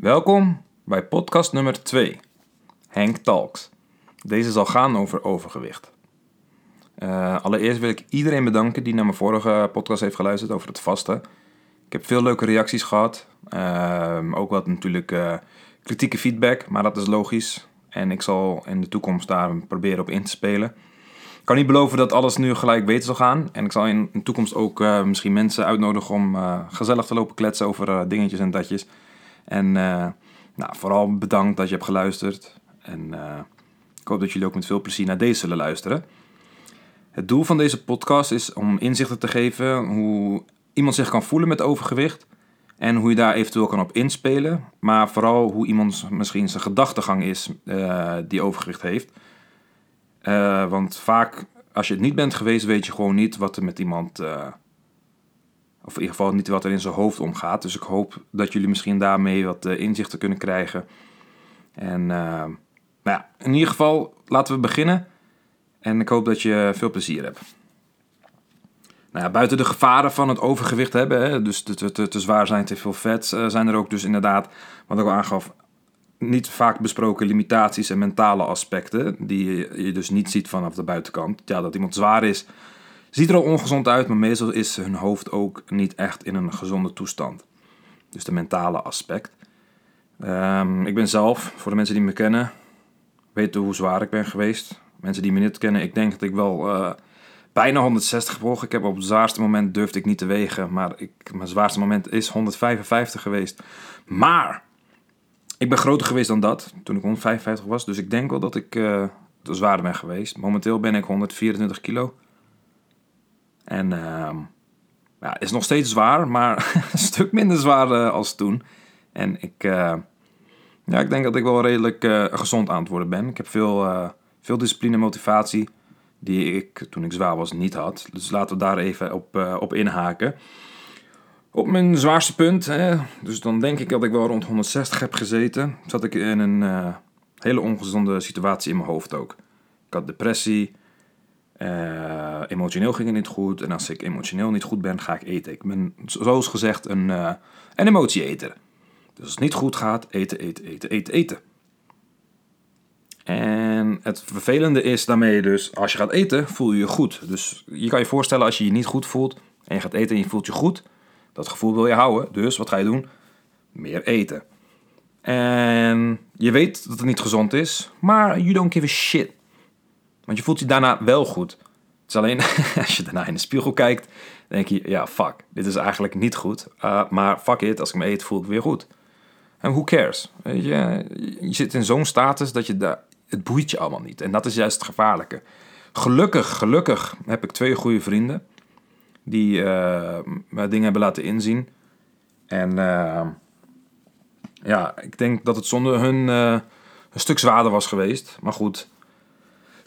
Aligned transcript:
Welkom 0.00 0.62
bij 0.84 1.04
podcast 1.04 1.52
nummer 1.52 1.82
2, 1.82 2.20
Hank 2.88 3.16
Talks. 3.16 3.70
Deze 4.26 4.52
zal 4.52 4.64
gaan 4.64 4.96
over 4.96 5.24
overgewicht. 5.24 5.90
Uh, 6.98 7.44
allereerst 7.44 7.80
wil 7.80 7.88
ik 7.88 8.04
iedereen 8.08 8.44
bedanken 8.44 8.82
die 8.82 8.94
naar 8.94 9.04
mijn 9.04 9.16
vorige 9.16 9.70
podcast 9.72 10.00
heeft 10.00 10.14
geluisterd 10.16 10.50
over 10.50 10.68
het 10.68 10.80
vasten. 10.80 11.16
Ik 11.86 11.92
heb 11.92 12.06
veel 12.06 12.22
leuke 12.22 12.44
reacties 12.44 12.82
gehad. 12.82 13.26
Uh, 13.54 14.18
ook 14.32 14.50
wat 14.50 14.66
natuurlijk 14.66 15.12
uh, 15.12 15.34
kritieke 15.82 16.18
feedback, 16.18 16.68
maar 16.68 16.82
dat 16.82 16.96
is 16.96 17.06
logisch. 17.06 17.68
En 17.88 18.10
ik 18.10 18.22
zal 18.22 18.62
in 18.66 18.80
de 18.80 18.88
toekomst 18.88 19.28
daar 19.28 19.56
proberen 19.56 20.00
op 20.00 20.10
in 20.10 20.22
te 20.22 20.30
spelen. 20.30 20.74
Ik 21.38 21.44
kan 21.44 21.56
niet 21.56 21.66
beloven 21.66 21.98
dat 21.98 22.12
alles 22.12 22.36
nu 22.36 22.54
gelijk 22.54 22.86
beter 22.86 23.04
zal 23.04 23.14
gaan. 23.14 23.48
En 23.52 23.64
ik 23.64 23.72
zal 23.72 23.86
in 23.86 24.10
de 24.12 24.22
toekomst 24.22 24.54
ook 24.54 24.78
misschien 25.04 25.32
mensen 25.32 25.64
uitnodigen 25.64 26.14
om 26.14 26.36
gezellig 26.68 27.06
te 27.06 27.14
lopen 27.14 27.34
kletsen 27.34 27.66
over 27.66 28.08
dingetjes 28.08 28.40
en 28.40 28.50
datjes. 28.50 28.86
En 29.48 29.72
nou, 29.72 30.76
vooral 30.76 31.18
bedankt 31.18 31.56
dat 31.56 31.68
je 31.68 31.74
hebt 31.74 31.86
geluisterd. 31.86 32.60
En 32.82 33.12
ik 34.00 34.08
hoop 34.08 34.20
dat 34.20 34.32
jullie 34.32 34.48
ook 34.48 34.54
met 34.54 34.66
veel 34.66 34.80
plezier 34.80 35.06
naar 35.06 35.18
deze 35.18 35.40
zullen 35.40 35.56
luisteren. 35.56 36.04
Het 37.10 37.28
doel 37.28 37.44
van 37.44 37.56
deze 37.56 37.84
podcast 37.84 38.32
is 38.32 38.52
om 38.52 38.78
inzichten 38.78 39.18
te 39.18 39.28
geven 39.28 39.84
hoe 39.84 40.42
iemand 40.72 40.94
zich 40.94 41.08
kan 41.08 41.22
voelen 41.22 41.48
met 41.48 41.62
overgewicht. 41.62 42.26
En 42.76 42.96
hoe 42.96 43.10
je 43.10 43.16
daar 43.16 43.34
eventueel 43.34 43.66
kan 43.66 43.80
op 43.80 43.92
inspelen. 43.92 44.64
Maar 44.78 45.10
vooral 45.10 45.52
hoe 45.52 45.66
iemand 45.66 46.10
misschien 46.10 46.48
zijn 46.48 46.62
gedachtegang 46.62 47.22
is 47.22 47.50
uh, 47.64 48.16
die 48.28 48.42
overgewicht 48.42 48.82
heeft. 48.82 49.12
Want 50.68 50.96
vaak, 50.96 51.44
als 51.72 51.88
je 51.88 51.94
het 51.94 52.02
niet 52.02 52.14
bent 52.14 52.34
geweest, 52.34 52.64
weet 52.64 52.86
je 52.86 52.92
gewoon 52.92 53.14
niet 53.14 53.36
wat 53.36 53.56
er 53.56 53.64
met 53.64 53.78
iemand. 53.78 54.20
Uh, 54.20 54.46
of 55.88 55.94
in 55.94 56.00
ieder 56.00 56.16
geval 56.16 56.34
niet 56.34 56.48
wat 56.48 56.64
er 56.64 56.70
in 56.70 56.80
zijn 56.80 56.94
hoofd 56.94 57.20
omgaat. 57.20 57.62
Dus 57.62 57.76
ik 57.76 57.82
hoop 57.82 58.22
dat 58.30 58.52
jullie 58.52 58.68
misschien 58.68 58.98
daarmee 58.98 59.44
wat 59.44 59.66
inzichten 59.66 60.18
kunnen 60.18 60.38
krijgen. 60.38 60.86
En 61.74 62.06
nou 62.06 62.56
ja, 63.02 63.28
in 63.38 63.52
ieder 63.52 63.68
geval, 63.68 64.14
laten 64.26 64.54
we 64.54 64.60
beginnen. 64.60 65.06
En 65.80 66.00
ik 66.00 66.08
hoop 66.08 66.24
dat 66.24 66.42
je 66.42 66.70
veel 66.74 66.90
plezier 66.90 67.22
hebt. 67.22 67.40
Nou 69.12 69.24
ja, 69.24 69.30
buiten 69.30 69.56
de 69.56 69.64
gevaren 69.64 70.12
van 70.12 70.28
het 70.28 70.40
overgewicht 70.40 70.92
hebben, 70.92 71.30
hè, 71.30 71.42
dus 71.42 71.62
te, 71.62 71.92
te, 71.92 72.08
te, 72.08 72.20
zwaar 72.20 72.46
zijn, 72.46 72.64
te 72.64 72.76
veel 72.76 72.92
vet, 72.92 73.32
uh, 73.34 73.46
zijn 73.46 73.68
er 73.68 73.74
ook 73.74 73.90
dus 73.90 74.04
inderdaad, 74.04 74.48
wat 74.86 74.98
ik 74.98 75.04
al 75.04 75.10
aangaf, 75.10 75.52
niet 76.18 76.48
vaak 76.48 76.80
besproken 76.80 77.26
limitaties 77.26 77.90
en 77.90 77.98
mentale 77.98 78.42
aspecten, 78.42 79.16
die 79.18 79.82
je 79.82 79.92
dus 79.92 80.10
niet 80.10 80.30
ziet 80.30 80.48
vanaf 80.48 80.74
de 80.74 80.82
buitenkant. 80.82 81.42
Ja, 81.44 81.60
dat 81.60 81.74
iemand 81.74 81.94
zwaar 81.94 82.24
is, 82.24 82.46
ziet 83.10 83.28
er 83.28 83.34
al 83.34 83.42
ongezond 83.42 83.88
uit, 83.88 84.08
maar 84.08 84.16
meestal 84.16 84.50
is 84.50 84.76
hun 84.76 84.94
hoofd 84.94 85.30
ook 85.30 85.62
niet 85.68 85.94
echt 85.94 86.24
in 86.24 86.34
een 86.34 86.52
gezonde 86.52 86.92
toestand. 86.92 87.44
Dus 88.10 88.24
de 88.24 88.32
mentale 88.32 88.82
aspect. 88.82 89.30
Um, 90.24 90.86
ik 90.86 90.94
ben 90.94 91.08
zelf, 91.08 91.52
voor 91.56 91.70
de 91.70 91.76
mensen 91.76 91.94
die 91.94 92.04
me 92.04 92.12
kennen, 92.12 92.52
weten 93.32 93.60
hoe 93.60 93.74
zwaar 93.74 94.02
ik 94.02 94.10
ben 94.10 94.24
geweest. 94.24 94.80
Mensen 95.00 95.22
die 95.22 95.32
me 95.32 95.40
niet 95.40 95.58
kennen, 95.58 95.82
ik 95.82 95.94
denk 95.94 96.12
dat 96.12 96.22
ik 96.22 96.34
wel 96.34 96.68
uh, 96.68 96.92
bijna 97.52 97.80
160 97.80 98.34
gewogen. 98.34 98.66
Ik 98.66 98.72
heb 98.72 98.84
op 98.84 98.96
het 98.96 99.04
zwaarste 99.04 99.40
moment 99.40 99.74
durfde 99.74 99.98
ik 99.98 100.04
niet 100.04 100.18
te 100.18 100.26
wegen. 100.26 100.72
Maar 100.72 100.92
ik, 100.96 101.10
mijn 101.34 101.48
zwaarste 101.48 101.78
moment 101.78 102.12
is 102.12 102.28
155 102.28 103.22
geweest. 103.22 103.62
Maar 104.06 104.62
ik 105.58 105.68
ben 105.68 105.78
groter 105.78 106.06
geweest 106.06 106.28
dan 106.28 106.40
dat 106.40 106.74
toen 106.82 106.96
ik 106.96 107.02
155 107.02 107.64
was. 107.64 107.84
Dus 107.84 107.98
ik 107.98 108.10
denk 108.10 108.30
wel 108.30 108.40
dat 108.40 108.54
ik 108.54 108.70
te 108.70 109.10
zwaarder 109.54 109.82
ben 109.82 109.94
geweest. 109.94 110.36
Momenteel 110.36 110.80
ben 110.80 110.94
ik 110.94 111.04
124 111.04 111.80
kilo. 111.80 112.14
En 113.68 113.90
uh, 113.90 114.30
ja, 115.20 115.40
is 115.40 115.50
nog 115.50 115.64
steeds 115.64 115.90
zwaar, 115.90 116.28
maar 116.28 116.72
een 116.92 116.98
stuk 116.98 117.32
minder 117.32 117.56
zwaar 117.56 117.90
uh, 117.90 118.10
als 118.10 118.34
toen. 118.34 118.62
En 119.12 119.42
ik, 119.42 119.62
ja, 120.84 121.00
ik 121.00 121.10
denk 121.10 121.24
dat 121.24 121.36
ik 121.36 121.42
wel 121.42 121.62
redelijk 121.62 122.04
gezond 122.32 122.70
aan 122.70 122.80
het 122.80 122.88
worden 122.88 123.08
ben. 123.08 123.28
Ik 123.28 123.36
heb 123.36 123.48
veel, 123.48 124.10
veel 124.40 124.58
discipline 124.58 124.94
en 124.94 125.00
motivatie 125.00 125.68
die 126.18 126.52
ik 126.52 126.86
toen 126.90 127.04
ik 127.04 127.12
zwaar 127.12 127.36
was 127.36 127.52
niet 127.52 127.74
had. 127.74 128.08
Dus 128.12 128.30
laten 128.30 128.56
we 128.56 128.64
daar 128.64 128.78
even 128.78 129.12
op, 129.12 129.56
op 129.60 129.74
inhaken. 129.74 130.34
Op 131.50 131.66
mijn 131.66 131.96
zwaarste 131.96 132.34
punt, 132.34 132.66
hè, 132.66 132.96
dus 133.22 133.40
dan 133.40 133.60
denk 133.60 133.78
ik 133.78 133.88
dat 133.88 134.04
ik 134.04 134.10
wel 134.10 134.26
rond 134.26 134.44
160 134.44 135.00
heb 135.00 135.14
gezeten, 135.14 135.76
zat 135.86 136.04
ik 136.04 136.14
in 136.14 136.38
een 136.38 136.94
hele 137.34 137.60
ongezonde 137.60 138.20
situatie 138.20 138.70
in 138.70 138.76
mijn 138.76 138.88
hoofd 138.88 139.14
ook. 139.14 139.36
Ik 139.86 139.94
had 139.94 140.06
depressie, 140.06 140.72
uh, 141.58 142.40
emotioneel 142.48 142.92
ging 142.92 143.08
het 143.08 143.16
niet 143.16 143.26
goed 143.26 143.62
en 143.62 143.72
als 143.72 143.90
ik 143.90 144.02
emotioneel 144.02 144.50
niet 144.50 144.62
goed 144.62 144.80
ben, 144.80 145.00
ga 145.00 145.14
ik 145.14 145.22
eten. 145.22 145.52
Ik 145.52 145.62
ben 145.62 145.94
zoals 146.06 146.48
gezegd 146.48 146.88
een, 146.88 147.08
een 147.08 147.86
emotieeter. 147.86 148.56
Dus 149.14 149.24
als 149.24 149.30
het 149.30 149.40
niet 149.40 149.54
goed 149.54 149.76
gaat, 149.76 150.06
eten, 150.10 150.38
eten, 150.38 150.64
eten, 150.64 150.90
eten, 150.90 151.14
eten. 151.14 151.38
En 153.28 153.98
het 154.02 154.22
vervelende 154.26 154.82
is 154.82 155.04
daarmee 155.04 155.42
dus, 155.42 155.74
als 155.74 155.92
je 155.92 155.98
gaat 155.98 156.12
eten, 156.12 156.48
voel 156.48 156.72
je 156.72 156.78
je 156.78 156.86
goed. 156.86 157.28
Dus 157.28 157.64
je 157.66 157.88
kan 157.88 157.98
je 157.98 158.06
voorstellen 158.06 158.44
als 158.44 158.58
je 158.58 158.64
je 158.64 158.70
niet 158.70 158.86
goed 158.86 159.06
voelt 159.06 159.36
en 159.64 159.74
je 159.74 159.80
gaat 159.80 159.94
eten 159.94 160.16
en 160.16 160.22
je 160.22 160.28
voelt 160.28 160.46
je 160.46 160.52
goed, 160.52 160.82
dat 161.32 161.48
gevoel 161.48 161.74
wil 161.74 161.86
je 161.86 161.92
houden. 161.94 162.32
Dus 162.32 162.56
wat 162.56 162.68
ga 162.68 162.76
je 162.76 162.84
doen? 162.84 163.06
Meer 163.72 164.02
eten. 164.06 164.42
En 165.20 166.18
je 166.32 166.50
weet 166.50 166.88
dat 166.88 166.98
het 166.98 167.06
niet 167.06 167.20
gezond 167.20 167.52
is, 167.52 167.90
maar 168.00 168.40
you 168.40 168.52
don't 168.52 168.72
give 168.72 168.84
a 168.84 168.88
shit. 168.88 169.32
Want 170.28 170.40
je 170.40 170.46
voelt 170.46 170.58
je 170.58 170.66
daarna 170.66 171.04
wel 171.04 171.24
goed. 171.24 171.50
Het 171.50 172.08
is 172.08 172.16
alleen 172.16 172.40
als 172.86 172.96
je 172.96 173.02
daarna 173.02 173.26
in 173.26 173.34
de 173.34 173.40
spiegel 173.40 173.72
kijkt, 173.72 174.08
denk 174.48 174.68
je, 174.68 174.80
ja, 174.84 175.06
fuck, 175.06 175.34
dit 175.48 175.66
is 175.66 175.76
eigenlijk 175.76 176.14
niet 176.14 176.36
goed. 176.36 176.66
Uh, 176.84 177.08
maar 177.10 177.38
fuck 177.38 177.60
it, 177.60 177.80
als 177.80 177.88
ik 177.88 177.94
me 177.94 178.06
eet, 178.06 178.22
voel 178.22 178.40
ik 178.40 178.46
weer 178.46 178.62
goed. 178.62 178.86
En 179.58 179.70
who 179.70 179.84
cares? 179.84 180.32
je, 180.44 181.04
zit 181.40 181.74
in 181.74 181.84
zo'n 181.84 182.04
status 182.04 182.52
dat 182.52 182.66
je 182.66 182.76
daar 182.76 183.02
het 183.26 183.44
boeit 183.44 183.70
je 183.70 183.78
allemaal 183.78 184.00
niet. 184.00 184.20
En 184.20 184.30
dat 184.30 184.46
is 184.46 184.54
juist 184.54 184.76
het 184.76 184.84
gevaarlijke. 184.84 185.42
Gelukkig, 185.92 186.48
gelukkig 186.48 187.14
heb 187.26 187.44
ik 187.44 187.52
twee 187.52 187.74
goede 187.74 188.00
vrienden 188.00 188.46
die 189.22 189.60
uh, 189.62 190.18
dingen 190.50 190.82
hebben 190.82 191.02
laten 191.02 191.22
inzien. 191.22 191.68
En 192.46 192.70
uh, 192.70 193.26
ja, 194.52 194.98
ik 195.00 195.18
denk 195.18 195.44
dat 195.44 195.56
het 195.56 195.66
zonder 195.66 196.00
hun 196.00 196.28
een 196.28 196.62
stuk 197.14 197.38
zwaarder 197.38 197.72
was 197.72 197.86
geweest. 197.86 198.38
Maar 198.40 198.52
goed, 198.52 198.88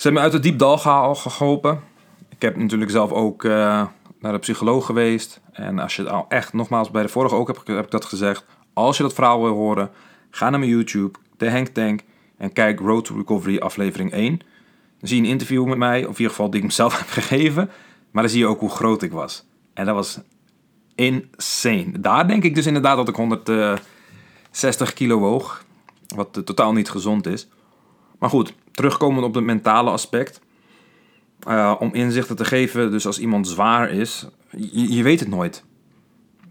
ze 0.02 0.08
hebben 0.08 0.26
me 0.26 0.30
uit 0.30 0.34
het 0.34 0.44
diep 0.44 0.60
dal 0.60 0.78
geholpen. 1.16 1.82
Ik 2.30 2.42
heb 2.42 2.56
natuurlijk 2.56 2.92
zelf 2.92 3.12
ook 3.12 3.44
naar 3.44 4.32
de 4.32 4.38
psycholoog 4.40 4.86
geweest. 4.86 5.42
En 5.52 5.80
als 5.80 5.96
je 5.96 6.02
het 6.02 6.12
al 6.12 6.26
echt, 6.30 6.54
nogmaals, 6.54 6.92
bij 6.92 7.02
de 7.02 7.10
vorige 7.10 7.36
ook 7.36 7.48
heb, 7.48 7.62
heb 7.66 7.86
ik 7.86 7.92
dat 7.92 8.06
gezegd. 8.06 8.46
Als 8.74 8.98
je 8.98 9.04
dat 9.04 9.14
verhaal 9.14 9.42
wil 9.42 9.54
horen, 9.54 9.92
ga 10.30 10.50
naar 10.50 10.60
mijn 10.60 10.72
YouTube, 10.72 11.20
de 11.38 11.52
Hank 11.52 11.68
Tank. 11.68 12.02
En 12.38 12.54
kijk 12.54 12.80
Road 12.80 13.06
to 13.06 13.16
Recovery 13.16 13.58
aflevering 13.58 14.12
1. 14.12 14.38
Dan 14.38 14.48
zie 15.10 15.18
je 15.18 15.24
een 15.24 15.30
interview 15.30 15.66
met 15.66 15.78
mij, 15.78 16.00
of 16.00 16.12
in 16.12 16.18
ieder 16.18 16.30
geval 16.30 16.50
die 16.50 16.60
ik 16.60 16.66
mezelf 16.66 16.98
heb 17.00 17.08
gegeven. 17.08 17.70
Maar 18.12 18.24
dan 18.24 18.32
zie 18.32 18.40
je 18.40 18.48
ook 18.48 18.60
hoe 18.60 18.70
groot 18.70 19.02
ik 19.02 19.12
was. 19.12 19.46
En 19.74 19.86
dat 19.86 19.96
was 19.96 20.20
insane. 20.96 22.00
Daar 22.00 22.28
denk 22.28 22.44
ik 22.44 22.56
dus 22.56 22.66
inderdaad 22.66 22.98
dat 22.98 23.08
ik 23.08 23.16
160 23.16 24.94
kilo 24.94 25.20
woog. 25.20 25.66
Wat 26.16 26.46
totaal 26.46 26.74
niet 26.74 26.90
gezond 26.90 27.28
is. 27.28 27.48
Maar 28.22 28.30
goed, 28.30 28.54
terugkomend 28.72 29.26
op 29.26 29.34
het 29.34 29.44
mentale 29.44 29.90
aspect. 29.90 30.42
Uh, 31.48 31.76
om 31.80 31.94
inzichten 31.94 32.36
te 32.36 32.46
geven, 32.46 32.92
dus 32.92 33.06
als 33.06 33.20
iemand 33.20 33.48
zwaar 33.48 33.90
is, 33.90 34.28
je, 34.72 35.04
weet 35.04 35.20
het 35.20 35.30
nooit. 35.30 35.64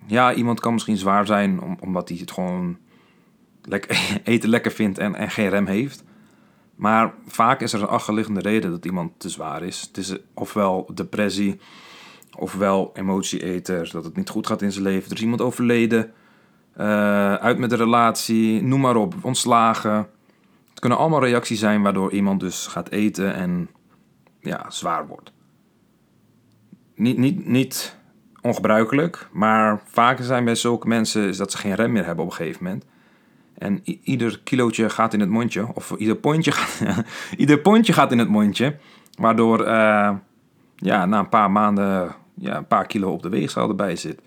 Ja, 0.07 0.35
iemand 0.35 0.61
kan 0.61 0.73
misschien 0.73 0.97
zwaar 0.97 1.27
zijn 1.27 1.79
omdat 1.81 2.09
hij 2.09 2.19
het 2.19 2.31
gewoon 2.31 2.79
eten 4.25 4.49
lekker 4.49 4.71
vindt 4.71 4.99
en, 4.99 5.15
en 5.15 5.31
geen 5.31 5.49
rem 5.49 5.67
heeft. 5.67 6.05
Maar 6.75 7.15
vaak 7.27 7.61
is 7.61 7.73
er 7.73 7.83
een 7.83 7.89
achterliggende 7.89 8.41
reden 8.41 8.71
dat 8.71 8.85
iemand 8.85 9.13
te 9.17 9.29
zwaar 9.29 9.63
is. 9.63 9.81
Het 9.81 9.97
is 9.97 10.17
ofwel 10.35 10.91
depressie, 10.95 11.61
ofwel 12.39 12.91
emotieeter, 12.95 13.91
dat 13.93 14.05
het 14.05 14.17
niet 14.17 14.29
goed 14.29 14.47
gaat 14.47 14.63
in 14.63 14.73
zijn 14.73 14.85
leven. 14.85 15.11
Er 15.11 15.17
is 15.17 15.23
iemand 15.23 15.41
overleden, 15.41 16.13
uh, 16.77 17.35
uit 17.35 17.59
met 17.59 17.71
de 17.71 17.77
relatie, 17.77 18.63
noem 18.63 18.81
maar 18.81 18.97
op, 18.97 19.15
ontslagen. 19.23 20.09
Het 20.81 20.89
kunnen 20.89 21.07
allemaal 21.07 21.29
reacties 21.29 21.59
zijn 21.59 21.83
waardoor 21.83 22.13
iemand 22.13 22.41
dus 22.41 22.67
gaat 22.67 22.91
eten 22.91 23.35
en 23.35 23.69
ja, 24.41 24.71
zwaar 24.71 25.07
wordt. 25.07 25.33
Niet, 26.95 27.19
niet, 27.19 27.47
niet 27.47 27.97
ongebruikelijk, 28.41 29.29
maar 29.33 29.83
vaker 29.85 30.25
zijn 30.25 30.45
bij 30.45 30.55
zulke 30.55 30.89
mensen 30.89 31.29
is 31.29 31.37
dat 31.37 31.51
ze 31.51 31.59
geen 31.59 31.75
rem 31.75 31.93
meer 31.93 32.05
hebben 32.05 32.25
op 32.25 32.31
een 32.31 32.37
gegeven 32.37 32.65
moment. 32.65 32.85
En 33.59 33.81
ieder 34.03 34.41
kilootje 34.45 34.91
gaat 34.91 35.13
in 35.13 35.21
het 35.21 35.29
mondje, 35.29 35.75
of 35.75 35.91
ieder 35.99 36.17
pondje 36.17 36.53
gaat, 36.59 37.05
ieder 37.37 37.59
pondje 37.59 37.93
gaat 37.93 38.13
in 38.13 38.19
het 38.19 38.29
mondje. 38.29 38.77
Waardoor 39.19 39.61
uh, 39.61 40.11
ja, 40.77 41.07
na 41.07 41.19
een 41.19 41.29
paar 41.29 41.51
maanden 41.51 42.15
ja, 42.35 42.57
een 42.57 42.67
paar 42.67 42.87
kilo 42.87 43.13
op 43.13 43.23
de 43.23 43.29
weegschaal 43.29 43.69
erbij 43.69 43.97
zit. 43.97 44.21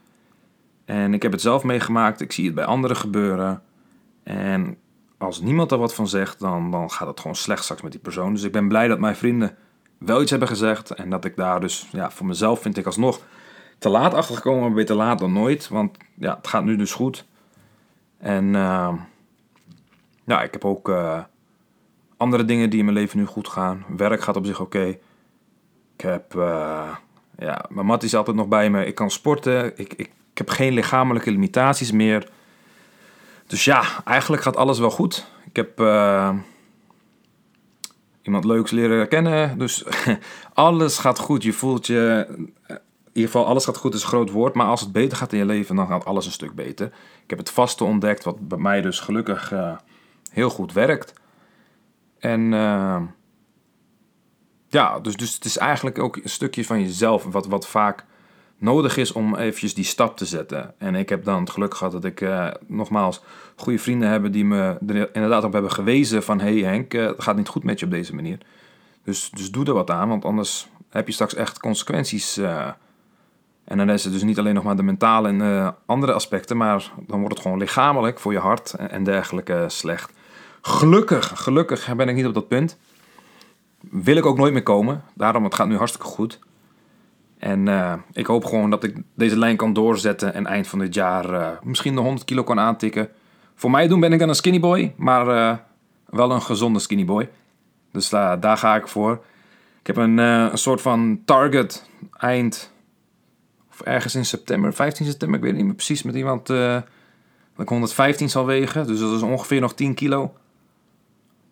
En 0.85 1.13
ik 1.13 1.21
heb 1.21 1.31
het 1.31 1.41
zelf 1.41 1.63
meegemaakt, 1.63 2.21
ik 2.21 2.31
zie 2.31 2.45
het 2.45 2.55
bij 2.55 2.65
anderen 2.65 2.97
gebeuren. 2.97 3.61
En 4.23 4.77
als 5.23 5.41
niemand 5.41 5.71
er 5.71 5.77
wat 5.77 5.93
van 5.93 6.07
zegt, 6.07 6.39
dan, 6.39 6.71
dan 6.71 6.91
gaat 6.91 7.07
het 7.07 7.19
gewoon 7.19 7.35
slecht 7.35 7.63
straks 7.63 7.81
met 7.81 7.91
die 7.91 8.01
persoon. 8.01 8.33
Dus 8.33 8.43
ik 8.43 8.51
ben 8.51 8.67
blij 8.67 8.87
dat 8.87 8.99
mijn 8.99 9.15
vrienden 9.15 9.57
wel 9.97 10.21
iets 10.21 10.31
hebben 10.31 10.47
gezegd. 10.47 10.91
En 10.91 11.09
dat 11.09 11.25
ik 11.25 11.35
daar 11.35 11.59
dus, 11.59 11.87
ja, 11.91 12.11
voor 12.11 12.25
mezelf 12.25 12.61
vind 12.61 12.77
ik 12.77 12.85
alsnog 12.85 13.19
te 13.77 13.89
laat 13.89 14.13
achter 14.13 14.35
gekomen, 14.35 14.61
maar 14.61 14.73
beter 14.73 14.95
laat 14.95 15.19
dan 15.19 15.33
nooit. 15.33 15.67
Want 15.67 15.97
ja, 16.17 16.35
het 16.35 16.47
gaat 16.47 16.63
nu 16.63 16.75
dus 16.75 16.93
goed. 16.93 17.25
En 18.17 18.45
uh, 18.45 18.93
ja, 20.25 20.41
ik 20.43 20.53
heb 20.53 20.65
ook 20.65 20.89
eh, 20.89 21.19
andere 22.17 22.45
dingen 22.45 22.69
die 22.69 22.79
in 22.79 22.85
mijn 22.85 22.97
leven 22.97 23.19
nu 23.19 23.25
goed 23.25 23.47
gaan. 23.47 23.85
Werk 23.97 24.21
gaat 24.21 24.35
op 24.35 24.45
zich 24.45 24.59
oké. 24.59 24.85
Ik 25.95 26.01
heb, 26.01 26.35
uh, 26.35 26.95
ja, 27.37 27.65
mijn 27.69 27.85
mat 27.85 28.03
is 28.03 28.15
altijd 28.15 28.35
nog 28.35 28.47
bij 28.47 28.69
me. 28.69 28.85
Ik 28.85 28.95
kan 28.95 29.11
sporten. 29.11 29.77
Ik, 29.79 29.93
ik 29.93 30.11
heb 30.33 30.49
geen 30.49 30.73
lichamelijke 30.73 31.31
limitaties 31.31 31.91
meer. 31.91 32.29
Dus 33.53 33.65
ja, 33.65 34.03
eigenlijk 34.05 34.41
gaat 34.41 34.55
alles 34.55 34.79
wel 34.79 34.89
goed. 34.89 35.25
Ik 35.45 35.55
heb 35.55 35.79
uh, 35.79 36.35
iemand 38.21 38.43
leuks 38.43 38.71
leren 38.71 39.07
kennen. 39.07 39.57
Dus 39.57 39.83
alles 40.53 40.97
gaat 40.97 41.19
goed. 41.19 41.43
Je 41.43 41.53
voelt 41.53 41.87
je. 41.87 42.25
In 42.27 42.51
ieder 43.13 43.31
geval, 43.31 43.45
alles 43.45 43.65
gaat 43.65 43.77
goed 43.77 43.93
is 43.93 44.01
een 44.01 44.07
groot 44.07 44.29
woord. 44.29 44.53
Maar 44.53 44.65
als 44.65 44.81
het 44.81 44.91
beter 44.91 45.17
gaat 45.17 45.31
in 45.33 45.37
je 45.37 45.45
leven, 45.45 45.75
dan 45.75 45.87
gaat 45.87 46.05
alles 46.05 46.25
een 46.25 46.31
stuk 46.31 46.55
beter. 46.55 46.85
Ik 47.23 47.29
heb 47.29 47.39
het 47.39 47.49
vaste 47.49 47.83
ontdekt, 47.83 48.23
wat 48.23 48.47
bij 48.47 48.57
mij 48.57 48.81
dus 48.81 48.99
gelukkig 48.99 49.51
uh, 49.51 49.77
heel 50.31 50.49
goed 50.49 50.73
werkt. 50.73 51.13
En 52.19 52.51
uh, 52.51 53.01
ja, 54.67 54.99
dus, 54.99 55.15
dus 55.15 55.33
het 55.33 55.45
is 55.45 55.57
eigenlijk 55.57 55.99
ook 55.99 56.15
een 56.15 56.29
stukje 56.29 56.65
van 56.65 56.81
jezelf. 56.81 57.23
Wat, 57.23 57.47
wat 57.47 57.67
vaak 57.67 58.05
nodig 58.57 58.97
is 58.97 59.11
om 59.11 59.35
eventjes 59.35 59.73
die 59.73 59.83
stap 59.83 60.17
te 60.17 60.25
zetten. 60.25 60.73
En 60.77 60.95
ik 60.95 61.09
heb 61.09 61.23
dan 61.23 61.39
het 61.39 61.49
geluk 61.49 61.75
gehad 61.75 61.93
dat 61.93 62.03
ik 62.03 62.21
uh, 62.21 62.47
nogmaals 62.67 63.21
goede 63.55 63.79
vrienden 63.79 64.09
heb 64.09 64.33
die 64.33 64.45
me 64.45 64.77
er 64.87 65.09
inderdaad 65.15 65.43
op 65.43 65.53
hebben 65.53 65.71
gewezen 65.71 66.23
van... 66.23 66.39
hé 66.39 66.59
hey 66.59 66.71
Henk, 66.71 66.93
uh, 66.93 67.05
het 67.05 67.23
gaat 67.23 67.35
niet 67.35 67.47
goed 67.47 67.63
met 67.63 67.79
je 67.79 67.85
op 67.85 67.91
deze 67.91 68.15
manier. 68.15 68.37
Dus, 69.03 69.29
dus 69.29 69.51
doe 69.51 69.65
er 69.65 69.73
wat 69.73 69.89
aan, 69.89 70.09
want 70.09 70.25
anders 70.25 70.67
heb 70.89 71.07
je 71.07 71.13
straks 71.13 71.35
echt 71.35 71.59
consequenties. 71.59 72.37
Uh, 72.37 72.67
en 73.63 73.77
dan 73.77 73.89
is 73.89 74.03
het 74.03 74.13
dus 74.13 74.23
niet 74.23 74.39
alleen 74.39 74.53
nog 74.53 74.63
maar 74.63 74.75
de 74.75 74.83
mentale 74.83 75.27
en 75.27 75.75
andere 75.85 76.13
aspecten... 76.13 76.57
maar 76.57 76.91
dan 77.07 77.19
wordt 77.19 77.33
het 77.33 77.43
gewoon 77.43 77.59
lichamelijk 77.59 78.19
voor 78.19 78.31
je 78.31 78.39
hart 78.39 78.73
en, 78.73 78.91
en 78.91 79.03
dergelijke 79.03 79.65
slecht. 79.67 80.13
Gelukkig, 80.61 81.31
gelukkig 81.35 81.95
ben 81.95 82.09
ik 82.09 82.15
niet 82.15 82.25
op 82.25 82.33
dat 82.33 82.47
punt. 82.47 82.77
Wil 83.89 84.15
ik 84.15 84.25
ook 84.25 84.37
nooit 84.37 84.53
meer 84.53 84.63
komen. 84.63 85.03
Daarom, 85.13 85.43
het 85.43 85.55
gaat 85.55 85.67
nu 85.67 85.77
hartstikke 85.77 86.07
goed. 86.07 86.39
En 87.43 87.67
uh, 87.67 87.93
ik 88.11 88.25
hoop 88.25 88.45
gewoon 88.45 88.69
dat 88.69 88.83
ik 88.83 88.97
deze 89.15 89.37
lijn 89.37 89.57
kan 89.57 89.73
doorzetten 89.73 90.33
en 90.33 90.45
eind 90.45 90.67
van 90.67 90.79
dit 90.79 90.93
jaar 90.93 91.33
uh, 91.33 91.47
misschien 91.63 91.95
de 91.95 92.01
100 92.01 92.25
kilo 92.25 92.43
kan 92.43 92.59
aantikken. 92.59 93.09
Voor 93.55 93.71
mij 93.71 93.87
doen 93.87 93.99
ben 93.99 94.13
ik 94.13 94.19
dan 94.19 94.29
een 94.29 94.35
skinny 94.35 94.59
boy, 94.59 94.93
maar 94.97 95.27
uh, 95.27 95.57
wel 96.05 96.31
een 96.31 96.41
gezonde 96.41 96.79
skinny 96.79 97.05
boy. 97.05 97.29
Dus 97.91 98.09
daar 98.09 98.57
ga 98.57 98.75
ik 98.75 98.87
voor. 98.87 99.23
Ik 99.79 99.87
heb 99.87 99.97
een, 99.97 100.17
een 100.17 100.57
soort 100.57 100.81
van 100.81 101.21
target 101.25 101.89
eind, 102.17 102.73
of 103.69 103.81
ergens 103.81 104.15
in 104.15 104.25
september, 104.25 104.73
15 104.73 105.05
september, 105.05 105.37
ik 105.37 105.45
weet 105.45 105.55
niet 105.55 105.65
meer 105.65 105.73
precies, 105.73 106.03
met 106.03 106.15
iemand 106.15 106.47
dat 106.47 106.83
ik 107.57 107.69
115 107.69 108.29
zal 108.29 108.45
wegen. 108.45 108.87
Dus 108.87 108.99
dat 108.99 109.15
is 109.15 109.21
ongeveer 109.21 109.61
nog 109.61 109.73
10 109.73 109.93
kilo. 109.93 110.33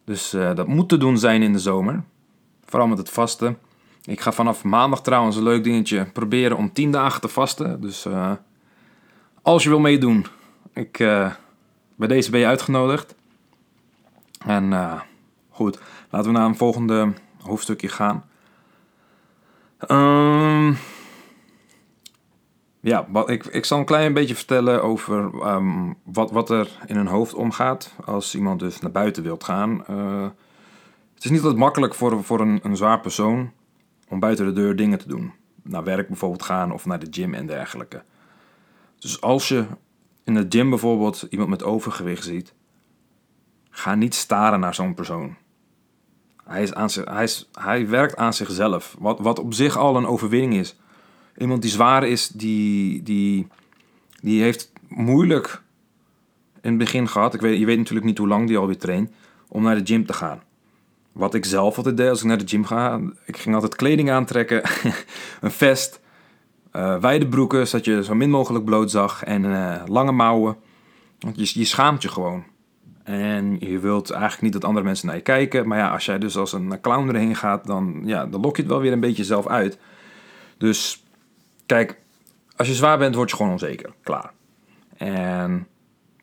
Dus 0.06 0.30
dat 0.30 0.68
moet 0.68 0.90
te 0.90 0.98
doen 0.98 1.18
zijn 1.18 1.42
in 1.42 1.54
de 1.54 1.60
zomer. 1.60 2.04
Vooral 2.66 2.88
met 2.88 2.98
het 2.98 3.10
vasten. 3.10 3.58
Ik 4.06 4.21
ga 4.21 4.31
vanaf 4.31 4.63
maandag 4.63 5.01
trouwens 5.01 5.36
een 5.36 5.44
leuk 5.44 5.63
dingetje 5.63 6.06
proberen 6.06 6.57
om 6.57 6.74
10 6.74 6.92
dagen 6.92 7.21
te 7.21 7.27
vasten. 7.27 7.81
Dus 7.81 8.06
uh, 8.06 8.31
als 9.42 9.63
je 9.63 9.69
wil 9.69 9.80
meedoen, 9.80 10.25
ik, 10.74 11.00
uh, 11.00 11.31
bij 11.95 12.07
deze 12.07 12.31
ben 12.31 12.39
je 12.39 12.45
uitgenodigd. 12.45 13.15
En 14.45 14.71
uh, 14.71 15.01
goed, 15.50 15.80
laten 16.09 16.31
we 16.31 16.38
naar 16.38 16.48
een 16.48 16.57
volgende 16.57 17.13
hoofdstukje 17.42 17.88
gaan. 17.88 18.25
Um, 19.88 20.77
ja, 22.80 23.07
ik, 23.25 23.45
ik 23.45 23.65
zal 23.65 23.80
een 23.80 23.86
klein 23.86 24.13
beetje 24.13 24.36
vertellen 24.36 24.83
over 24.83 25.48
um, 25.48 25.95
wat, 26.03 26.31
wat 26.31 26.50
er 26.50 26.77
in 26.86 26.98
een 26.98 27.07
hoofd 27.07 27.33
omgaat 27.33 27.95
als 28.06 28.36
iemand 28.36 28.59
dus 28.59 28.80
naar 28.80 28.92
buiten 28.92 29.24
wilt 29.24 29.44
gaan. 29.44 29.83
het 31.13 31.24
is 31.24 31.30
niet 31.30 31.42
altijd 31.42 31.59
makkelijk 31.59 31.94
voor, 31.94 32.24
voor 32.24 32.39
een, 32.39 32.59
een 32.63 32.77
zwaar 32.77 33.00
persoon 33.00 33.51
om 34.12 34.19
buiten 34.19 34.46
de 34.46 34.54
deur 34.54 34.75
dingen 34.75 34.98
te 34.98 35.08
doen. 35.08 35.31
Naar 35.63 35.84
werk 35.84 36.08
bijvoorbeeld 36.08 36.44
gaan 36.44 36.72
of 36.72 36.86
naar 36.86 37.00
de 37.00 37.08
gym 37.12 37.34
en 37.34 37.46
dergelijke. 37.46 38.04
Dus 39.00 39.22
als 39.22 39.48
je 39.48 39.66
in 40.24 40.34
de 40.34 40.46
gym 40.50 40.69
bijvoorbeeld 40.69 41.28
iemand 41.30 41.50
met 41.50 41.63
overgewicht 41.63 42.24
ziet, 42.24 42.54
ga 43.69 43.96
niet 43.96 44.16
staren 44.16 44.60
naar 44.60 44.75
zo'n 44.75 44.94
persoon. 44.94 45.36
Hij, 46.44 46.63
is 46.63 46.74
aan 46.74 46.90
zich, 46.90 47.06
hij, 47.06 47.24
is, 47.24 47.50
hij 47.54 47.88
werkt 47.88 48.16
aan 48.16 48.34
zichzelf, 48.34 48.96
wat, 49.00 49.19
wat 49.19 49.40
op 49.40 49.54
zich 49.54 49.78
al 49.78 49.96
een 49.96 50.08
overwinning 50.08 50.54
is. 50.54 50.75
Iemand 51.38 51.62
die 51.62 51.72
zwaar 51.72 52.08
is, 52.08 52.28
die, 52.28 53.04
die, 53.04 53.48
die 54.22 54.42
heeft 54.42 54.72
moeilijk 54.88 55.62
in 56.62 56.78
begin 56.78 57.08
gehad. 57.08 57.34
Ik 57.34 57.42
weet, 57.42 57.60
je 57.60 57.66
weet 57.66 57.78
natuurlijk 57.78 58.06
niet 58.06 58.18
hoe 58.18 58.28
lang 58.28 58.48
die 58.48 58.58
alweer 58.58 58.78
traint, 58.78 59.12
om 59.48 59.63
naar 59.63 59.75
de 59.75 59.86
gym 59.94 60.06
te 60.06 60.13
gaan. 60.13 60.42
Wat 61.12 61.34
ik 61.34 61.46
zelf 61.46 61.78
altijd 61.78 61.98
deed 61.98 62.10
als 62.10 62.22
ik 62.22 62.28
naar 62.28 62.38
de 62.38 62.48
gym 62.48 62.66
ga. 62.66 63.00
Ik 63.25 63.38
ging 63.38 63.56
altijd 63.56 63.75
kleding 63.75 64.12
aantrekken. 64.12 64.62
een 65.42 65.52
vest. 65.52 66.00
Uh, 66.74 67.00
wijde 67.00 67.28
broeken, 67.28 67.68
zodat 67.68 67.86
je 67.86 68.04
zo 68.04 68.16
min 68.16 68.30
mogelijk 68.30 68.66
bloot 68.66 68.92
zag. 68.92 69.24
En 69.24 69.44
uh, 69.44 69.81
lange 69.86 70.12
mouwen. 70.12 70.58
Want 71.19 71.36
je, 71.36 71.60
je 71.60 71.66
schaamt 71.66 72.02
je 72.02 72.10
gewoon. 72.10 72.44
En 73.04 73.58
je 73.60 73.80
wilt 73.80 74.12
eigenlijk 74.12 74.42
niet 74.42 74.54
dat 74.54 74.63
andere 74.66 74.86
mensen 74.86 75.08
naar 75.08 75.16
je 75.16 75.22
kijken. 75.22 75.68
Maar 75.68 75.78
ja, 75.78 75.90
als 75.90 76.06
jij 76.06 76.19
dus 76.19 76.38
als 76.38 76.54
een 76.54 76.81
clown 76.81 77.08
erheen 77.10 77.36
gaat, 77.36 77.66
dan, 77.66 78.02
ja, 78.06 78.25
dan 78.25 78.42
lok 78.42 78.56
je 78.56 78.62
het 78.62 78.72
wel 78.72 78.81
weer 78.81 78.92
een 78.92 79.00
beetje 79.00 79.24
zelf 79.24 79.48
uit. 79.48 79.78
Dus 80.58 81.04
kijk, 81.66 82.00
als 82.56 82.68
je 82.68 82.74
zwaar 82.74 82.98
bent, 82.98 83.16
word 83.16 83.30
je 83.30 83.36
gewoon 83.36 83.52
onzeker. 83.52 83.94
Klaar. 84.04 84.31
En 84.98 85.68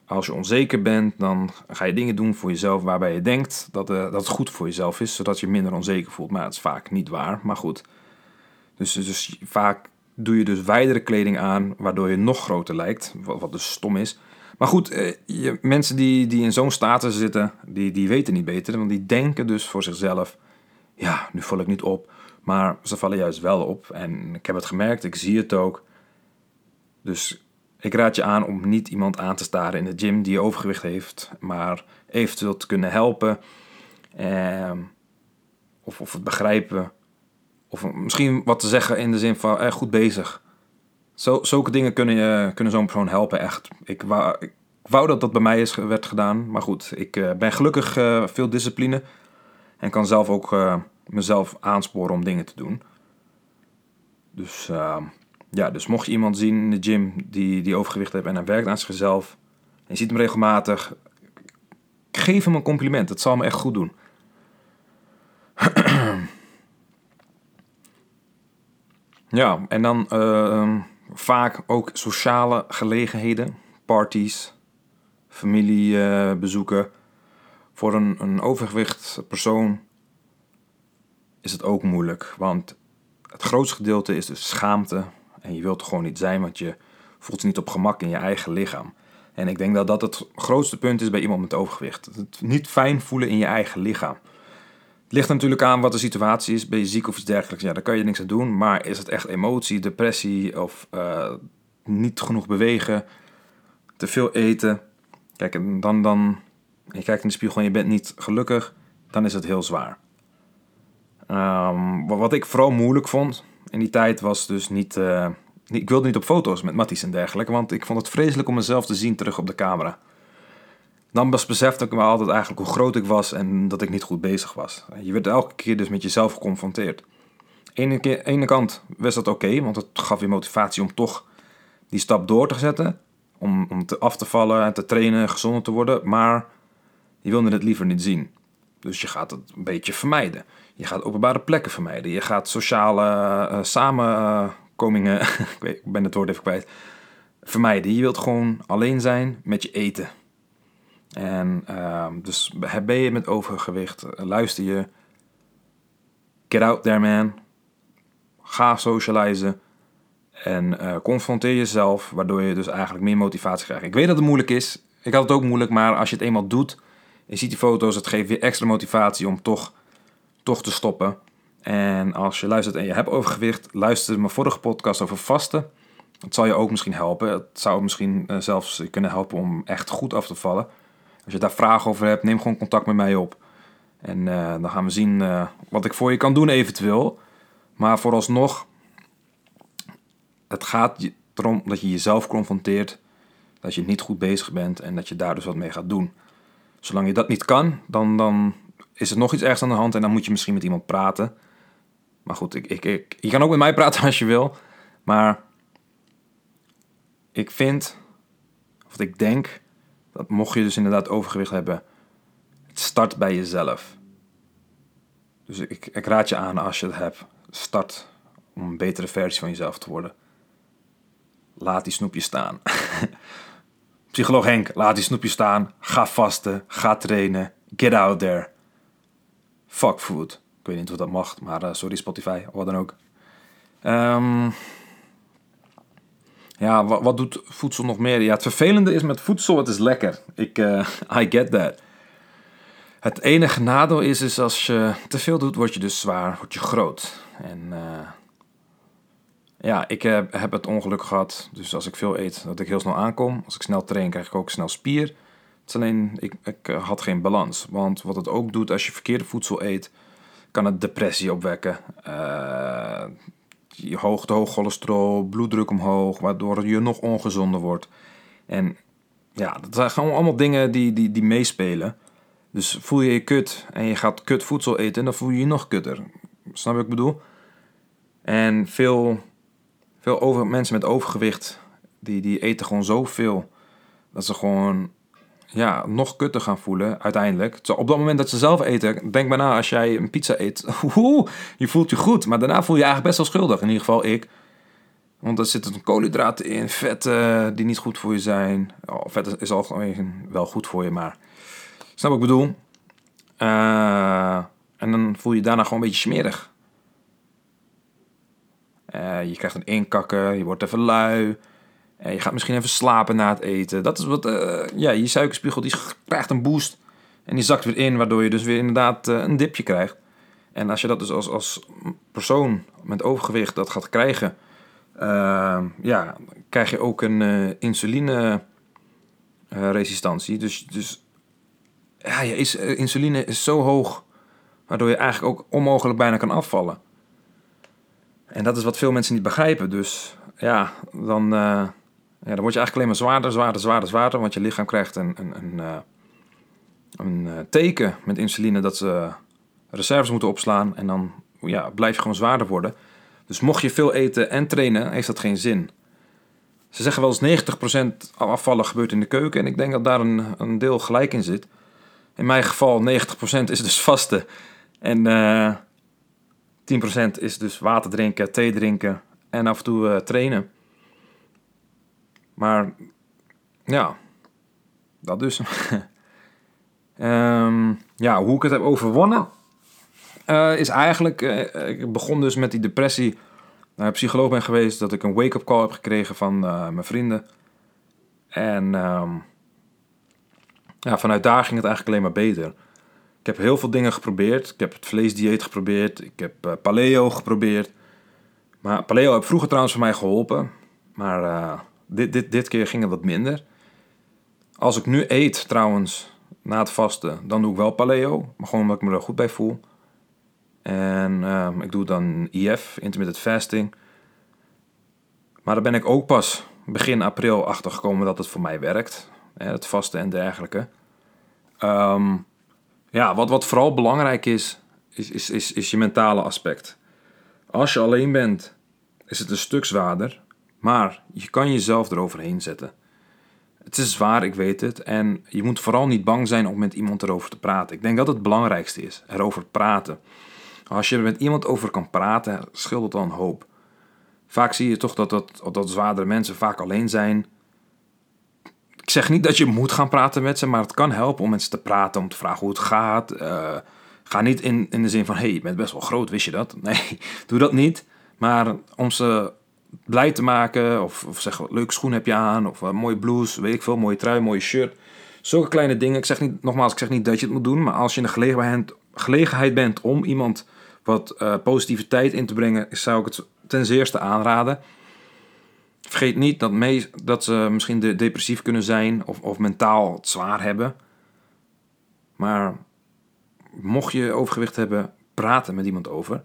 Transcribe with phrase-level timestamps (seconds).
[0.09, 3.91] als je onzeker bent, dan ga je dingen doen voor jezelf waarbij je denkt dat,
[3.91, 6.31] uh, dat het goed voor jezelf is, zodat je minder onzeker voelt.
[6.31, 7.83] Maar dat is vaak niet waar, maar goed.
[8.77, 13.41] Dus, dus vaak doe je dus wijdere kleding aan, waardoor je nog groter lijkt, wat,
[13.41, 14.19] wat dus stom is.
[14.59, 18.45] Maar goed, eh, je, mensen die, die in zo'n status zitten, die, die weten niet
[18.45, 20.37] beter, want die denken dus voor zichzelf,
[20.95, 22.11] ja, nu val ik niet op.
[22.43, 23.91] Maar ze vallen juist wel op.
[23.91, 25.85] En ik heb het gemerkt, ik zie het ook.
[27.03, 27.48] Dus
[27.81, 30.83] ik raad je aan om niet iemand aan te staren in de gym die overgewicht
[30.83, 33.39] heeft, maar eventueel te kunnen helpen.
[34.17, 34.73] Eh,
[35.85, 36.93] of, of het begrijpen.
[37.69, 40.43] Of misschien wat te zeggen in de zin van eh, goed bezig.
[41.15, 43.69] Zo, zulke dingen kunnen, je, kunnen zo'n persoon helpen, echt.
[43.85, 46.51] Ik wou, dat dat bij mij is, werd gedaan.
[46.51, 49.03] Maar goed, ik uh, ben gelukkig uh, veel discipline.
[49.79, 52.83] En kan zelf ook uh, mezelf aansporen om dingen te doen.
[54.31, 55.03] Dus ehm,
[55.51, 58.45] ja, dus mocht je iemand zien in de gym die, die overgewicht heeft en hij
[58.45, 59.37] werkt aan zichzelf,
[59.77, 60.95] en je ziet hem regelmatig,
[62.13, 63.09] geef hem een compliment.
[63.09, 63.93] Dat zal me echt goed doen.
[69.29, 70.81] ja, en dan uh,
[71.13, 74.55] vaak ook sociale gelegenheden, parties,
[75.29, 76.91] familiebezoeken.
[77.75, 79.81] Voor een, een overgewicht persoon
[81.41, 82.77] is het ook moeilijk, want
[83.23, 85.05] het grootste gedeelte is dus schaamte
[85.49, 86.77] en je wilt er gewoon niet zijn, want je
[87.19, 88.95] voelt je niet op gemak in je eigen lichaam.
[89.35, 92.09] En ik denk dat dat het grootste punt is bij iemand met overgewicht.
[92.15, 94.17] Het niet fijn voelen in je eigen lichaam.
[95.05, 96.69] Het ligt natuurlijk aan wat de situatie is.
[96.69, 97.65] Ben je ziek of iets dergelijks?
[97.65, 98.57] Ja, daar kan je niks aan doen.
[98.57, 101.33] Maar is het echt emotie, depressie of uh,
[101.85, 103.05] niet genoeg bewegen,
[103.97, 104.81] te veel eten?
[105.37, 106.39] Kijk, dan, dan
[106.85, 108.75] je kijkt in de spiegel en je bent niet gelukkig,
[109.11, 109.99] dan is het heel zwaar.
[111.31, 114.97] Um, wat ik vooral moeilijk vond, in die tijd was dus niet...
[114.97, 115.29] Uh,
[115.67, 118.55] ik wilde niet op foto's met Matties en dergelijke, want ik vond het vreselijk om
[118.55, 119.99] mezelf te zien terug op de camera.
[121.13, 124.03] dan pas besefte ik me altijd eigenlijk hoe groot ik was en dat ik niet
[124.03, 124.85] goed bezig was.
[125.01, 127.03] Je werd elke keer dus met jezelf geconfronteerd.
[127.75, 131.27] Aan de ene kant was dat oké, want het gaf je motivatie om toch
[131.89, 133.01] die stap door te zetten.
[133.39, 136.09] Om, om te af te vallen en te trainen, gezonder te worden.
[136.09, 136.47] Maar
[137.21, 138.31] je wilde het liever niet zien.
[138.81, 140.45] Dus je gaat het een beetje vermijden.
[140.75, 142.11] Je gaat openbare plekken vermijden.
[142.11, 143.03] Je gaat sociale
[143.51, 145.21] uh, samenkomingen,
[145.61, 146.69] ik, ben het woord even kwijt,
[147.43, 147.95] vermijden.
[147.95, 150.09] Je wilt gewoon alleen zijn met je eten.
[151.13, 152.53] En uh, dus
[152.85, 154.89] ben je met overgewicht, luister je.
[156.49, 157.33] Get out there man.
[158.43, 159.61] Ga socializen.
[160.33, 163.85] En uh, confronteer jezelf, waardoor je dus eigenlijk meer motivatie krijgt.
[163.85, 164.83] Ik weet dat het moeilijk is.
[165.03, 166.79] Ik had het ook moeilijk, maar als je het eenmaal doet,
[167.29, 169.73] je ziet die foto's, het geeft je extra motivatie om toch,
[170.43, 171.19] toch te stoppen.
[171.61, 175.71] En als je luistert en je hebt overgewicht, luister mijn vorige podcast over vasten.
[176.19, 177.29] Dat zal je ook misschien helpen.
[177.29, 180.67] Het zou misschien uh, zelfs kunnen helpen om echt goed af te vallen.
[181.25, 183.37] Als je daar vragen over hebt, neem gewoon contact met mij op.
[184.01, 187.19] En uh, dan gaan we zien uh, wat ik voor je kan doen eventueel.
[187.77, 188.67] Maar vooralsnog,
[190.49, 192.99] het gaat erom dat je jezelf confronteert.
[193.61, 196.13] Dat je niet goed bezig bent en dat je daar dus wat mee gaat doen.
[196.81, 198.55] Zolang je dat niet kan, dan, dan
[198.95, 200.87] is er nog iets ergens aan de hand en dan moet je misschien met iemand
[200.87, 201.37] praten.
[202.23, 204.57] Maar goed, ik, ik, ik, je kan ook met mij praten als je wil.
[205.03, 205.43] Maar
[207.33, 207.97] ik vind,
[208.87, 209.61] of ik denk,
[210.13, 211.83] dat mocht je dus inderdaad overgewicht hebben,
[212.67, 213.97] het start bij jezelf.
[215.45, 218.09] Dus ik, ik raad je aan als je het hebt, start
[218.53, 220.15] om een betere versie van jezelf te worden.
[221.55, 222.61] Laat die snoepjes staan.
[224.11, 225.73] Psycholoog Henk, laat die snoepjes staan.
[225.81, 227.53] Ga vasten, ga trainen.
[227.77, 228.49] Get out there.
[229.67, 230.41] Fuck food.
[230.61, 232.95] Ik weet niet of dat mag, maar uh, sorry Spotify, of wat dan ook.
[233.83, 234.55] Um,
[236.59, 238.21] ja, wat, wat, doet voedsel nog meer?
[238.21, 240.19] Ja, het vervelende is met voedsel, het is lekker.
[240.35, 240.89] Ik, uh,
[241.21, 241.81] I get that.
[243.01, 246.55] Het enige nadeel is, is als je te veel doet, word je dus zwaar, word
[246.55, 247.23] je groot.
[247.43, 248.09] En uh,
[249.61, 252.81] ja, ik heb, heb het ongeluk gehad, dus als ik veel eet, dat ik heel
[252.81, 253.43] snel aankom.
[253.45, 255.03] Als ik snel train, krijg ik ook snel spier.
[255.03, 257.67] Het is alleen, ik, ik had geen balans.
[257.71, 259.91] Want wat het ook doet, als je verkeerde voedsel eet,
[260.51, 261.79] kan het depressie opwekken.
[262.09, 263.05] Uh,
[263.67, 267.89] je hoog, te hoog cholesterol, bloeddruk omhoog, waardoor je nog ongezonder wordt.
[268.47, 268.77] En
[269.33, 271.97] ja, dat zijn gewoon allemaal dingen die, die, die meespelen.
[272.51, 275.47] Dus voel je je kut en je gaat kut voedsel eten, dan voel je je
[275.47, 276.03] nog kutter.
[276.53, 277.21] Snap je wat ik bedoel?
[278.23, 279.21] En veel,
[280.01, 281.59] veel over, mensen met overgewicht,
[281.99, 283.49] die, die eten gewoon zoveel
[284.13, 284.91] dat ze gewoon
[285.47, 287.61] ja, nog kutter gaan voelen uiteindelijk.
[287.77, 290.65] Op dat moment dat ze zelf eten, denk maar na als jij een pizza eet.
[291.59, 293.61] Je voelt je goed, maar daarna voel je je eigenlijk best wel schuldig.
[293.61, 294.29] In ieder geval ik.
[295.19, 298.71] Want er zitten koolhydraten in, vetten die niet goed voor je zijn.
[298.85, 301.17] Oh, vet is algemeen wel goed voor je, maar...
[301.95, 302.55] Snap wat ik bedoel?
[303.39, 304.45] Uh,
[304.77, 306.53] en dan voel je, je daarna gewoon een beetje smerig.
[309.23, 311.37] Uh, je krijgt een inkakken, je wordt even lui.
[312.07, 313.83] Uh, je gaat misschien even slapen na het eten.
[313.83, 314.23] Dat is wat,
[314.75, 315.73] ja, je suikerspiegel die
[316.05, 316.79] krijgt een boost.
[317.25, 319.97] En die zakt weer in, waardoor je dus weer inderdaad een dipje krijgt.
[320.53, 321.67] En als je dat dus als, als
[322.13, 324.37] persoon met overgewicht dat gaat krijgen...
[325.83, 326.17] ja,
[326.49, 328.43] krijg je ook een insuline
[329.49, 330.39] resistantie.
[330.39, 331.03] Dus, dus
[331.99, 334.05] ja, je is, eh, insuline is zo hoog,
[334.67, 336.79] waardoor je eigenlijk ook onmogelijk bijna kan afvallen.
[338.29, 339.71] En dat is wat veel mensen niet begrijpen.
[339.71, 344.21] Dus ja, dan, uh, ja, dan word je eigenlijk alleen maar zwaarder, zwaarder, zwaarder, zwaarder.
[344.21, 345.77] Want je lichaam krijgt een, een, een, uh,
[346.97, 349.09] een teken met insuline dat ze
[349.71, 350.77] reserves moeten opslaan.
[350.77, 352.75] En dan ja, blijf je gewoon zwaarder worden.
[353.27, 355.71] Dus mocht je veel eten en trainen, heeft dat geen zin.
[356.71, 359.41] Ze zeggen wel eens 90% afvallen gebeurt in de keuken.
[359.41, 361.47] En ik denk dat daar een, een deel gelijk in zit.
[362.17, 362.85] In mijn geval 90%
[363.45, 364.25] is dus vasten.
[364.79, 365.55] En eh,
[366.75, 370.51] 10% is dus water drinken, thee drinken en af en toe uh, trainen.
[372.35, 372.75] Maar
[373.65, 373.97] ja,
[375.01, 375.41] dat dus.
[376.99, 379.29] um, ja, hoe ik het heb overwonnen
[380.27, 381.21] uh, is eigenlijk...
[381.67, 383.19] ik begon dus met die depressie.
[383.75, 387.27] Naar psycholoog ben geweest, dat ik een wake-up call heb gekregen van mijn vrienden.
[388.29, 388.75] En...
[388.75, 389.25] Um,
[390.81, 392.55] ja, vanuit daar ging het eigenlijk alleen maar beter.
[393.29, 394.51] Heb heel veel dingen geprobeerd.
[394.51, 396.05] Ik heb het vleesdieet geprobeerd.
[396.05, 397.73] Ik heb uh, paleo geprobeerd.
[398.61, 400.51] Maar paleo heb vroeger trouwens voor mij geholpen.
[400.95, 403.45] Maar uh, dit, dit, dit keer ging het wat minder.
[404.57, 408.35] Als ik nu eet trouwens, na het vasten, dan doe ik wel paleo.
[408.37, 409.61] Maar gewoon omdat ik me er goed bij voel.
[410.63, 413.75] En uh, ik doe dan IF, intermittent fasting.
[415.43, 419.11] Maar daar ben ik ook pas begin april achter gekomen dat het voor mij werkt
[419.37, 420.69] het vasten en dergelijke.
[421.59, 422.17] Ehm,
[422.91, 426.79] ja, wat, wat vooral belangrijk is, is, is, is, is je mentale aspect.
[427.51, 428.55] Als je alleen bent,
[429.07, 430.21] is het een stuk zwaarder,
[430.59, 432.73] maar je kan jezelf eroverheen zetten.
[433.65, 434.83] Het is zwaar, ik weet het.
[434.83, 437.77] En je moet vooral niet bang zijn om met iemand erover te praten.
[437.77, 440.01] Ik denk dat het belangrijkste is, erover praten.
[440.67, 443.47] Als je er met iemand over kan praten, scheelt het dan een hoop.
[444.27, 447.27] Vaak zie je toch dat, dat, dat zwaardere mensen vaak alleen zijn.
[448.89, 451.31] Ik zeg niet dat je moet gaan praten met ze, maar het kan helpen om
[451.31, 453.21] met ze te praten, om te vragen hoe het gaat.
[453.21, 453.57] Uh,
[454.05, 456.31] ga niet in, in de zin van, hey, je bent best wel groot, wist je
[456.31, 456.57] dat?
[456.63, 457.85] Nee, doe dat niet.
[458.17, 459.33] Maar om ze
[459.85, 463.41] blij te maken, of, of zeg, leuke schoen heb je aan, of een mooie blouse,
[463.41, 464.77] weet ik veel, mooie trui, mooie shirt.
[465.21, 465.97] Zulke kleine dingen.
[465.97, 468.01] Ik zeg niet, nogmaals, ik zeg niet dat je het moet doen, maar als je
[468.01, 470.49] in de gelegenheid, gelegenheid bent om iemand
[470.85, 474.59] wat uh, positiviteit in te brengen, zou ik het ten zeerste aanraden.
[475.89, 476.53] Vergeet niet dat,
[477.05, 480.77] dat ze misschien de, depressief kunnen zijn of, of mentaal het zwaar hebben.
[482.17, 482.57] Maar
[483.51, 486.23] mocht je overgewicht hebben, praten met iemand over.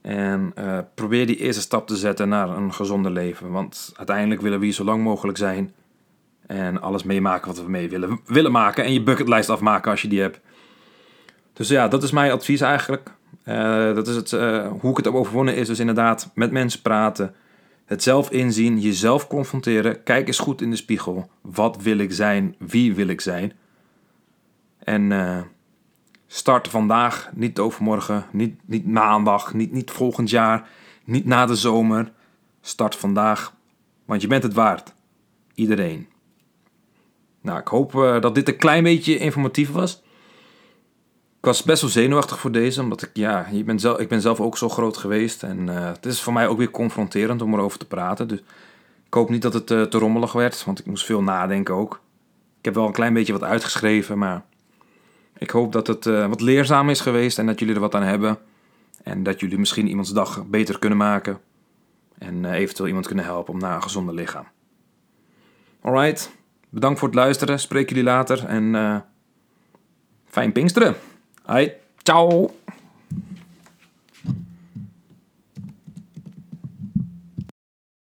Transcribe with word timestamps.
En 0.00 0.52
uh, 0.58 0.78
probeer 0.94 1.26
die 1.26 1.36
eerste 1.36 1.60
stap 1.60 1.86
te 1.86 1.96
zetten 1.96 2.28
naar 2.28 2.48
een 2.48 2.74
gezonder 2.74 3.10
leven. 3.10 3.50
Want 3.50 3.92
uiteindelijk 3.96 4.40
willen 4.40 4.58
we 4.58 4.64
hier 4.64 4.74
zo 4.74 4.84
lang 4.84 5.02
mogelijk 5.02 5.38
zijn. 5.38 5.72
En 6.46 6.80
alles 6.80 7.02
meemaken 7.02 7.46
wat 7.46 7.62
we 7.62 7.70
mee 7.70 7.88
willen, 7.88 8.20
willen 8.26 8.52
maken. 8.52 8.84
En 8.84 8.92
je 8.92 9.02
bucketlijst 9.02 9.50
afmaken 9.50 9.90
als 9.90 10.02
je 10.02 10.08
die 10.08 10.20
hebt. 10.20 10.40
Dus 11.52 11.68
ja, 11.68 11.88
dat 11.88 12.02
is 12.02 12.10
mijn 12.10 12.32
advies 12.32 12.60
eigenlijk. 12.60 13.10
Uh, 13.44 13.94
dat 13.94 14.08
is 14.08 14.16
het, 14.16 14.32
uh, 14.32 14.68
hoe 14.80 14.90
ik 14.90 14.96
het 14.96 15.04
heb 15.04 15.14
overwonnen 15.14 15.56
is 15.56 15.66
dus 15.66 15.78
inderdaad 15.78 16.30
met 16.34 16.50
mensen 16.50 16.82
praten. 16.82 17.34
Het 17.88 18.02
zelf 18.02 18.30
inzien, 18.30 18.80
jezelf 18.80 19.26
confronteren. 19.26 20.02
Kijk 20.02 20.26
eens 20.26 20.38
goed 20.38 20.60
in 20.60 20.70
de 20.70 20.76
spiegel. 20.76 21.30
Wat 21.40 21.82
wil 21.82 21.98
ik 21.98 22.12
zijn? 22.12 22.54
Wie 22.58 22.94
wil 22.94 23.06
ik 23.06 23.20
zijn? 23.20 23.52
En 24.78 25.10
uh, 25.10 25.40
start 26.26 26.68
vandaag, 26.68 27.30
niet 27.34 27.58
overmorgen, 27.58 28.26
niet, 28.32 28.60
niet 28.64 28.86
maandag, 28.86 29.54
niet, 29.54 29.72
niet 29.72 29.90
volgend 29.90 30.30
jaar, 30.30 30.68
niet 31.04 31.24
na 31.24 31.46
de 31.46 31.56
zomer. 31.56 32.12
Start 32.60 32.96
vandaag, 32.96 33.54
want 34.04 34.20
je 34.22 34.28
bent 34.28 34.42
het 34.42 34.54
waard. 34.54 34.94
Iedereen. 35.54 36.06
Nou, 37.40 37.60
ik 37.60 37.68
hoop 37.68 37.92
dat 38.20 38.34
dit 38.34 38.48
een 38.48 38.56
klein 38.56 38.82
beetje 38.82 39.18
informatief 39.18 39.70
was. 39.70 40.02
Ik 41.38 41.44
was 41.44 41.62
best 41.62 41.80
wel 41.80 41.90
zenuwachtig 41.90 42.38
voor 42.38 42.52
deze, 42.52 42.80
omdat 42.80 43.02
ik, 43.02 43.10
ja, 43.12 43.46
ik 43.46 43.66
ben 43.66 43.78
zelf, 43.78 43.98
ik 43.98 44.08
ben 44.08 44.20
zelf 44.20 44.40
ook 44.40 44.58
zo 44.58 44.68
groot 44.68 44.96
geweest. 44.96 45.42
En 45.42 45.66
uh, 45.66 45.86
het 45.86 46.06
is 46.06 46.20
voor 46.20 46.32
mij 46.32 46.48
ook 46.48 46.58
weer 46.58 46.70
confronterend 46.70 47.42
om 47.42 47.54
erover 47.54 47.78
te 47.78 47.86
praten. 47.86 48.28
Dus 48.28 48.38
ik 49.06 49.14
hoop 49.14 49.30
niet 49.30 49.42
dat 49.42 49.52
het 49.52 49.70
uh, 49.70 49.82
te 49.82 49.98
rommelig 49.98 50.32
werd, 50.32 50.64
want 50.64 50.78
ik 50.78 50.86
moest 50.86 51.04
veel 51.04 51.22
nadenken 51.22 51.74
ook. 51.74 52.00
Ik 52.58 52.64
heb 52.64 52.74
wel 52.74 52.86
een 52.86 52.92
klein 52.92 53.14
beetje 53.14 53.32
wat 53.32 53.42
uitgeschreven, 53.42 54.18
maar 54.18 54.44
ik 55.38 55.50
hoop 55.50 55.72
dat 55.72 55.86
het 55.86 56.06
uh, 56.06 56.26
wat 56.26 56.40
leerzaam 56.40 56.90
is 56.90 57.00
geweest 57.00 57.38
en 57.38 57.46
dat 57.46 57.58
jullie 57.58 57.74
er 57.74 57.80
wat 57.80 57.94
aan 57.94 58.02
hebben. 58.02 58.38
En 59.02 59.22
dat 59.22 59.40
jullie 59.40 59.58
misschien 59.58 59.88
iemands 59.88 60.12
dag 60.12 60.46
beter 60.46 60.78
kunnen 60.78 60.98
maken. 60.98 61.40
En 62.18 62.44
eventueel 62.44 62.88
iemand 62.88 63.06
kunnen 63.06 63.24
helpen 63.24 63.52
om 63.52 63.60
naar 63.60 63.74
een 63.74 63.82
gezonde 63.82 64.12
lichaam. 64.12 64.46
Alright, 65.80 66.30
bedankt 66.68 66.98
voor 66.98 67.08
het 67.08 67.16
luisteren. 67.16 67.60
Spreek 67.60 67.88
jullie 67.88 68.04
later 68.04 68.44
en 68.44 69.04
fijn 70.26 70.52
Pinksteren! 70.52 70.94
Hej, 71.47 71.75
ciao! 72.05 72.56